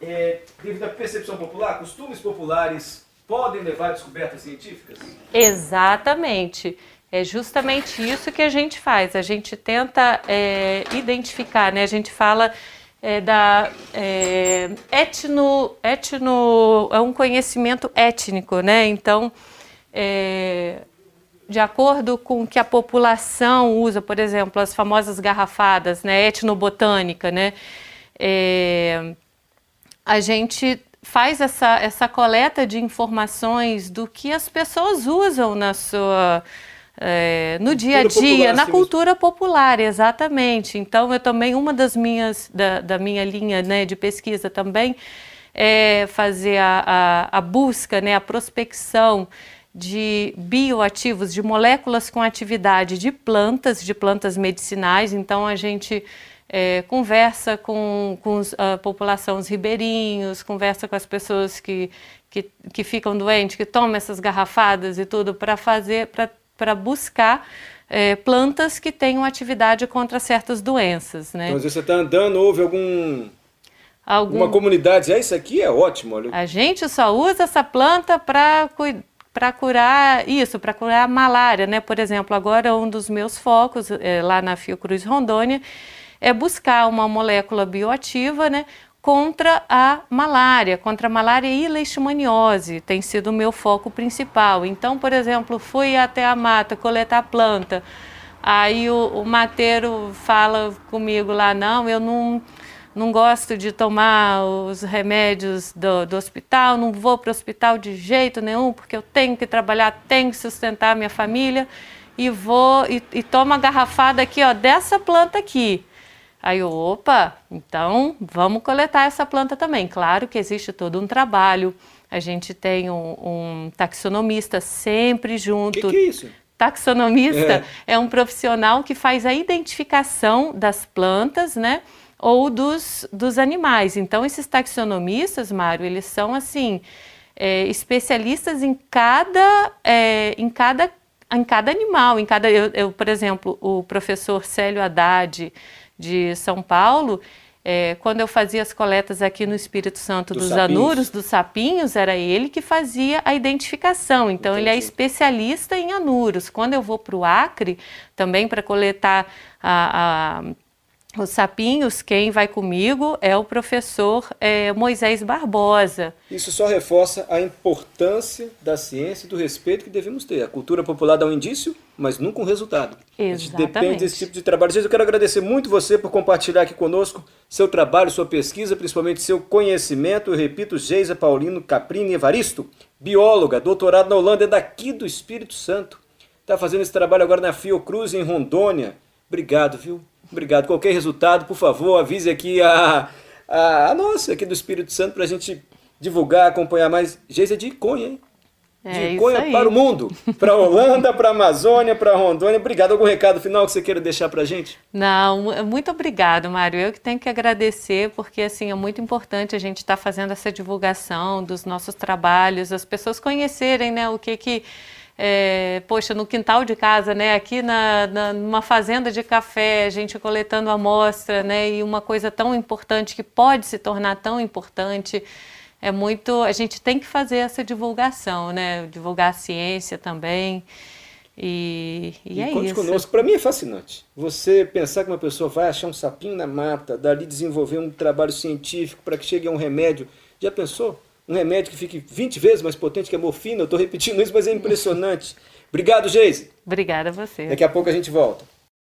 é, 0.01 0.41
devido 0.61 0.83
à 0.83 0.89
percepção 0.89 1.37
popular, 1.37 1.79
costumes 1.79 2.19
populares 2.19 3.05
podem 3.27 3.63
levar 3.63 3.89
a 3.89 3.91
descobertas 3.93 4.41
científicas? 4.41 4.99
Exatamente. 5.33 6.77
É 7.11 7.23
justamente 7.23 8.01
isso 8.01 8.31
que 8.31 8.41
a 8.41 8.49
gente 8.49 8.79
faz. 8.79 9.15
A 9.15 9.21
gente 9.21 9.55
tenta 9.55 10.19
é, 10.27 10.83
identificar, 10.93 11.71
né? 11.71 11.83
A 11.83 11.87
gente 11.87 12.11
fala 12.11 12.51
é, 13.03 13.19
da 13.19 13.69
é, 13.93 14.69
etno, 14.89 15.75
etno 15.83 16.89
é 16.89 17.01
um 17.01 17.11
conhecimento 17.11 17.91
étnico, 17.93 18.61
né? 18.61 18.87
Então, 18.87 19.29
é, 19.91 20.83
de 21.49 21.59
acordo 21.59 22.17
com 22.17 22.43
o 22.43 22.47
que 22.47 22.57
a 22.57 22.63
população 22.63 23.77
usa, 23.81 24.01
por 24.01 24.17
exemplo, 24.19 24.61
as 24.61 24.73
famosas 24.73 25.19
garrafadas, 25.19 26.01
né? 26.01 26.27
Etnobotânica, 26.27 27.29
né? 27.29 27.51
É, 28.17 29.13
a 30.05 30.21
gente 30.21 30.79
faz 31.01 31.41
essa, 31.41 31.75
essa 31.79 32.07
coleta 32.07 32.65
de 32.65 32.79
informações 32.79 33.89
do 33.89 34.07
que 34.07 34.31
as 34.31 34.47
pessoas 34.47 35.05
usam 35.07 35.55
na 35.55 35.73
sua 35.73 36.41
é, 36.99 37.57
no 37.59 37.75
dia 37.75 37.99
a 37.99 38.03
dia, 38.03 38.53
na 38.53 38.67
cultura 38.67 39.15
popular, 39.15 39.79
exatamente. 39.79 40.77
Então, 40.77 41.11
eu 41.11 41.19
também, 41.19 41.55
uma 41.55 41.73
das 41.73 41.95
minhas, 41.95 42.49
da, 42.53 42.81
da 42.81 42.99
minha 42.99 43.25
linha 43.25 43.61
né, 43.61 43.83
de 43.85 43.95
pesquisa 43.95 44.49
também 44.49 44.95
é 45.53 46.07
fazer 46.07 46.57
a, 46.57 46.83
a, 47.31 47.37
a 47.37 47.41
busca, 47.41 48.01
né, 48.01 48.15
a 48.15 48.21
prospecção 48.21 49.27
de 49.73 50.33
bioativos, 50.37 51.33
de 51.33 51.41
moléculas 51.41 52.09
com 52.09 52.21
atividade 52.21 52.97
de 52.97 53.11
plantas, 53.11 53.83
de 53.83 53.93
plantas 53.93 54.37
medicinais. 54.37 55.13
Então, 55.13 55.47
a 55.47 55.55
gente 55.55 56.03
é, 56.47 56.83
conversa 56.83 57.57
com, 57.57 58.17
com 58.21 58.41
a 58.57 58.77
população, 58.77 59.39
os 59.39 59.47
ribeirinhos, 59.47 60.43
conversa 60.43 60.87
com 60.87 60.95
as 60.95 61.05
pessoas 61.07 61.59
que, 61.59 61.89
que, 62.29 62.51
que 62.71 62.83
ficam 62.83 63.17
doentes, 63.17 63.55
que 63.55 63.65
tomam 63.65 63.95
essas 63.95 64.19
garrafadas 64.19 64.99
e 64.99 65.05
tudo, 65.05 65.33
para 65.33 65.57
fazer, 65.57 66.07
para 66.07 66.29
para 66.57 66.75
buscar 66.75 67.47
é, 67.89 68.15
plantas 68.15 68.79
que 68.79 68.91
tenham 68.91 69.23
atividade 69.23 69.85
contra 69.87 70.19
certas 70.19 70.61
doenças. 70.61 71.33
Né? 71.33 71.45
Então, 71.45 71.57
às 71.57 71.63
vezes 71.63 71.73
você 71.73 71.79
está 71.79 71.95
andando, 71.95 72.35
houve 72.35 72.61
algum 72.61 73.29
Algum... 74.05 74.35
Uma 74.35 74.49
comunidade, 74.49 75.13
é 75.13 75.19
isso 75.19 75.33
aqui 75.33 75.61
é 75.61 75.71
ótimo. 75.71 76.15
Olha. 76.15 76.29
A 76.33 76.45
gente 76.45 76.87
só 76.89 77.15
usa 77.15 77.43
essa 77.43 77.63
planta 77.63 78.19
para 78.19 78.69
para 79.33 79.51
curar 79.51 80.29
isso, 80.29 80.59
para 80.59 80.75
curar 80.75 81.05
a 81.05 81.07
malária, 81.07 81.65
né? 81.65 81.79
Por 81.79 81.97
exemplo, 81.97 82.35
agora 82.35 82.75
um 82.75 82.87
dos 82.87 83.09
meus 83.09 83.35
focos 83.35 83.89
é, 83.89 84.21
lá 84.21 84.43
na 84.43 84.55
Fiocruz 84.55 85.03
Rondônia 85.03 85.59
é 86.21 86.31
buscar 86.31 86.87
uma 86.87 87.07
molécula 87.07 87.65
bioativa, 87.65 88.47
né? 88.49 88.65
Contra 89.03 89.61
a 89.67 89.99
malária, 90.09 90.77
contra 90.77 91.07
a 91.07 91.09
malária 91.09 91.49
e 91.49 91.67
leishmaniose, 91.67 92.79
tem 92.79 93.01
sido 93.01 93.27
o 93.27 93.33
meu 93.33 93.51
foco 93.51 93.91
principal. 93.91 94.65
Então, 94.65 94.97
por 94.97 95.11
exemplo, 95.11 95.59
fui 95.59 95.97
até 95.97 96.25
a 96.25 96.37
mata 96.37 96.77
coletar 96.77 97.23
planta, 97.23 97.83
aí 98.41 98.89
o, 98.89 99.07
o 99.07 99.25
mateiro 99.25 100.11
fala 100.13 100.73
comigo 100.89 101.33
lá, 101.33 101.53
não, 101.53 101.89
eu 101.89 101.99
não, 101.99 102.41
não 102.95 103.11
gosto 103.11 103.57
de 103.57 103.73
tomar 103.73 104.45
os 104.45 104.83
remédios 104.83 105.73
do, 105.75 106.05
do 106.05 106.15
hospital, 106.15 106.77
não 106.77 106.93
vou 106.93 107.17
para 107.17 107.27
o 107.27 107.31
hospital 107.31 107.77
de 107.77 107.97
jeito 107.97 108.41
nenhum, 108.41 108.71
porque 108.71 108.95
eu 108.95 109.01
tenho 109.01 109.35
que 109.35 109.45
trabalhar, 109.45 110.01
tenho 110.07 110.29
que 110.29 110.37
sustentar 110.37 110.93
a 110.93 110.95
minha 110.95 111.09
família, 111.09 111.67
e 112.17 112.29
vou 112.29 112.85
e, 112.85 113.03
e 113.11 113.21
tomo 113.21 113.53
a 113.53 113.57
garrafada 113.57 114.21
aqui, 114.21 114.41
ó, 114.41 114.53
dessa 114.53 114.97
planta 114.97 115.39
aqui. 115.39 115.83
Aí 116.43 116.59
eu, 116.59 116.69
opa, 116.69 117.37
então 117.49 118.17
vamos 118.19 118.61
coletar 118.61 119.05
essa 119.05 119.25
planta 119.25 119.55
também. 119.55 119.87
Claro 119.87 120.27
que 120.27 120.37
existe 120.37 120.73
todo 120.73 120.99
um 120.99 121.07
trabalho. 121.07 121.73
A 122.11 122.19
gente 122.19 122.53
tem 122.53 122.89
um, 122.89 123.15
um 123.17 123.71
taxonomista 123.77 124.59
sempre 124.59 125.37
junto. 125.37 125.87
O 125.87 125.89
que, 125.89 125.91
que, 125.91 125.95
é 125.95 126.09
isso? 126.09 126.29
Taxonomista 126.57 127.63
é. 127.87 127.93
é 127.93 127.97
um 127.97 128.09
profissional 128.09 128.83
que 128.83 128.93
faz 128.93 129.25
a 129.25 129.33
identificação 129.33 130.51
das 130.53 130.85
plantas, 130.85 131.55
né? 131.55 131.81
Ou 132.19 132.49
dos, 132.49 133.07
dos 133.11 133.37
animais. 133.37 133.95
Então, 133.95 134.25
esses 134.25 134.45
taxonomistas, 134.45 135.49
Mário, 135.49 135.85
eles 135.85 136.03
são 136.03 136.35
assim 136.35 136.81
é, 137.37 137.65
especialistas 137.67 138.61
em 138.61 138.77
cada, 138.91 139.71
é, 139.81 140.35
em 140.37 140.49
cada 140.49 140.91
em 141.35 141.43
cada 141.43 141.71
animal, 141.71 142.19
em 142.19 142.25
cada 142.27 142.49
eu, 142.51 142.69
eu, 142.75 142.91
por 142.91 143.07
exemplo, 143.07 143.57
o 143.59 143.81
professor 143.81 144.45
Célio 144.45 144.81
Haddad, 144.81 145.51
de 146.03 146.35
São 146.35 146.61
Paulo, 146.61 147.19
É, 147.65 147.95
quando 148.01 148.19
eu 148.19 148.27
fazia 148.27 148.61
as 148.61 148.73
coletas 148.73 149.21
aqui 149.21 149.45
no 149.45 149.55
Espírito 149.55 149.97
Santo 149.97 150.33
dos, 150.33 150.51
anuros, 150.51 151.09
dos 151.09 151.27
sapinhos, 151.27 151.95
era 151.95 152.13
ele 152.13 152.49
que 152.49 152.61
fazia 152.61 153.21
a 153.23 153.33
identificação. 153.33 154.29
Então, 154.29 154.57
ele 154.57 154.67
é 154.67 154.73
Entendi. 154.73 154.85
especialista 154.85 155.77
em 155.77 155.93
anuros. 155.93 156.49
Quando 156.49 156.73
eu 156.73 156.81
vou 156.81 156.99
para 156.99 157.15
o 157.15 157.23
Acre, 157.23 157.77
também 158.17 158.49
para 158.49 158.61
coletar 158.61 159.31
a- 159.61 160.41
a- 160.43 161.21
os 161.23 161.29
sapinhos, 161.29 162.01
quem 162.01 162.31
vai 162.31 162.49
comigo 162.49 163.17
é 163.21 163.37
o 163.37 163.45
professor 163.45 164.29
é, 164.41 164.73
Moisés 164.73 165.23
Barbosa. 165.23 166.13
Isso 166.29 166.51
só 166.51 166.67
reforça 166.67 167.25
a 167.29 167.39
importância 167.39 168.49
da 168.61 168.75
ciência 168.75 169.25
e 169.25 169.29
do 169.29 169.37
respeito 169.37 169.85
que 169.85 169.89
devemos 169.89 170.25
ter. 170.25 170.43
A 170.43 170.49
cultura 170.49 170.83
popular 170.83 171.15
dá 171.15 171.25
um 171.25 171.31
indício, 171.31 171.73
mas 171.97 172.17
nunca 172.17 172.41
um 172.41 172.43
resultado. 172.43 172.97
A 173.17 173.21
gente 173.21 173.51
depende 173.51 173.63
Exatamente. 173.63 173.99
desse 173.99 174.17
tipo 174.17 174.31
de 174.31 174.41
trabalho. 174.41 174.71
Gente, 174.71 174.85
eu 174.85 174.89
quero 174.89 175.03
agradecer 175.03 175.41
muito 175.41 175.69
você 175.69 175.97
por 175.97 176.09
compartilhar 176.09 176.63
aqui 176.63 176.73
conosco 176.73 177.23
seu 177.47 177.67
trabalho, 177.67 178.09
sua 178.09 178.25
pesquisa, 178.25 178.75
principalmente 178.75 179.21
seu 179.21 179.39
conhecimento. 179.39 180.31
Eu 180.31 180.37
repito, 180.37 180.77
Geisa 180.77 181.15
Paulino 181.15 181.61
Caprini 181.61 182.13
Evaristo, 182.13 182.67
bióloga, 182.99 183.59
doutorado 183.59 184.09
na 184.09 184.15
Holanda, 184.15 184.45
é 184.45 184.47
daqui 184.47 184.91
do 184.91 185.05
Espírito 185.05 185.53
Santo. 185.53 185.99
Está 186.41 186.57
fazendo 186.57 186.81
esse 186.81 186.91
trabalho 186.91 187.23
agora 187.23 187.39
na 187.39 187.53
Fiocruz, 187.53 188.13
em 188.13 188.23
Rondônia. 188.23 188.97
Obrigado, 189.29 189.77
viu? 189.77 190.01
Obrigado. 190.31 190.67
Qualquer 190.67 190.93
resultado, 190.93 191.45
por 191.45 191.55
favor, 191.55 191.99
avise 191.99 192.29
aqui 192.29 192.61
a, 192.61 193.09
a, 193.47 193.91
a 193.91 193.93
nossa 193.93 194.33
aqui 194.33 194.45
do 194.45 194.53
Espírito 194.53 194.91
Santo 194.91 195.13
para 195.13 195.23
a 195.23 195.27
gente 195.27 195.63
divulgar, 195.99 196.47
acompanhar 196.47 196.89
mais. 196.89 197.19
Geisa 197.29 197.53
é 197.53 197.57
de 197.57 197.67
Iconha, 197.67 198.07
hein? 198.07 198.21
É 198.85 198.91
de 199.09 199.15
Iconha 199.15 199.39
aí. 199.39 199.51
para 199.51 199.69
o 199.69 199.71
mundo. 199.71 200.11
Para 200.37 200.51
a 200.51 200.57
Holanda, 200.57 201.13
para 201.13 201.29
a 201.29 201.31
Amazônia, 201.31 201.95
para 201.95 202.15
Rondônia. 202.17 202.57
Obrigado. 202.59 202.91
Algum 202.91 203.05
recado 203.05 203.39
final 203.39 203.65
que 203.65 203.71
você 203.71 203.81
queira 203.81 204.01
deixar 204.01 204.27
para 204.27 204.41
a 204.41 204.45
gente? 204.45 204.77
Não, 204.91 205.41
mu- 205.41 205.63
muito 205.63 205.89
obrigado, 205.89 206.49
Mário. 206.49 206.77
Eu 206.79 206.91
que 206.91 206.99
tenho 206.99 207.17
que 207.17 207.29
agradecer, 207.29 208.09
porque 208.09 208.41
assim 208.41 208.71
é 208.71 208.75
muito 208.75 208.99
importante 208.99 209.55
a 209.55 209.59
gente 209.59 209.77
estar 209.77 209.95
fazendo 209.95 210.31
essa 210.31 210.51
divulgação 210.51 211.41
dos 211.41 211.63
nossos 211.63 211.95
trabalhos, 211.95 212.73
as 212.73 212.83
pessoas 212.83 213.19
conhecerem, 213.21 213.89
né, 213.91 214.09
o 214.09 214.19
que 214.19 214.35
que 214.35 214.63
é, 215.17 215.81
poxa, 215.87 216.13
no 216.13 216.25
quintal 216.25 216.65
de 216.65 216.75
casa, 216.75 217.13
né, 217.13 217.35
aqui 217.35 217.61
na, 217.61 218.07
na- 218.07 218.33
numa 218.33 218.61
fazenda 218.63 219.11
de 219.11 219.21
café, 219.23 219.85
a 219.85 219.89
gente 219.91 220.17
coletando 220.19 220.69
amostra, 220.71 221.43
né, 221.43 221.69
e 221.69 221.83
uma 221.83 222.01
coisa 222.01 222.31
tão 222.31 222.53
importante 222.55 223.15
que 223.15 223.23
pode 223.23 223.65
se 223.65 223.77
tornar 223.77 224.15
tão 224.17 224.39
importante. 224.41 225.23
É 225.83 225.91
muito, 225.91 226.41
a 226.43 226.53
gente 226.53 226.79
tem 226.81 226.97
que 226.97 227.05
fazer 227.05 227.39
essa 227.39 227.61
divulgação, 227.61 228.53
né, 228.53 228.87
divulgar 228.87 229.31
a 229.31 229.33
ciência 229.33 229.97
também. 229.97 230.63
E, 231.37 232.13
e, 232.25 232.39
é 232.39 232.51
conte 232.51 232.67
isso. 232.67 232.75
conosco. 232.75 233.11
Para 233.11 233.21
mim 233.21 233.33
é 233.33 233.37
fascinante. 233.39 234.05
Você 234.15 234.63
pensar 234.63 235.03
que 235.03 235.11
uma 235.11 235.17
pessoa 235.17 235.49
vai 235.49 235.67
achar 235.67 235.87
um 235.87 235.91
sapinho 235.91 236.37
na 236.37 236.47
mata, 236.47 236.97
dali 236.97 237.25
desenvolver 237.25 237.79
um 237.79 237.89
trabalho 237.89 238.31
científico 238.31 239.01
para 239.03 239.17
que 239.17 239.25
chegue 239.25 239.45
a 239.45 239.51
um 239.51 239.57
remédio. 239.57 240.07
Já 240.39 240.49
pensou? 240.49 240.97
Um 241.27 241.33
remédio 241.33 241.69
que 241.69 241.77
fique 241.77 241.99
20 241.99 242.39
vezes 242.39 242.61
mais 242.61 242.77
potente 242.77 243.09
que 243.09 243.15
a 243.17 243.19
morfina. 243.19 243.63
Eu 243.63 243.65
estou 243.65 243.77
repetindo 243.77 244.21
isso, 244.21 244.31
mas 244.33 244.47
é 244.47 244.53
impressionante. 244.53 245.35
Obrigado, 245.67 246.07
Geise. 246.07 246.49
Obrigada 246.65 247.09
a 247.09 247.11
você. 247.11 247.47
Daqui 247.47 247.63
a 247.65 247.67
pouco 247.67 247.89
a 247.89 247.91
gente 247.91 248.09
volta. 248.09 248.45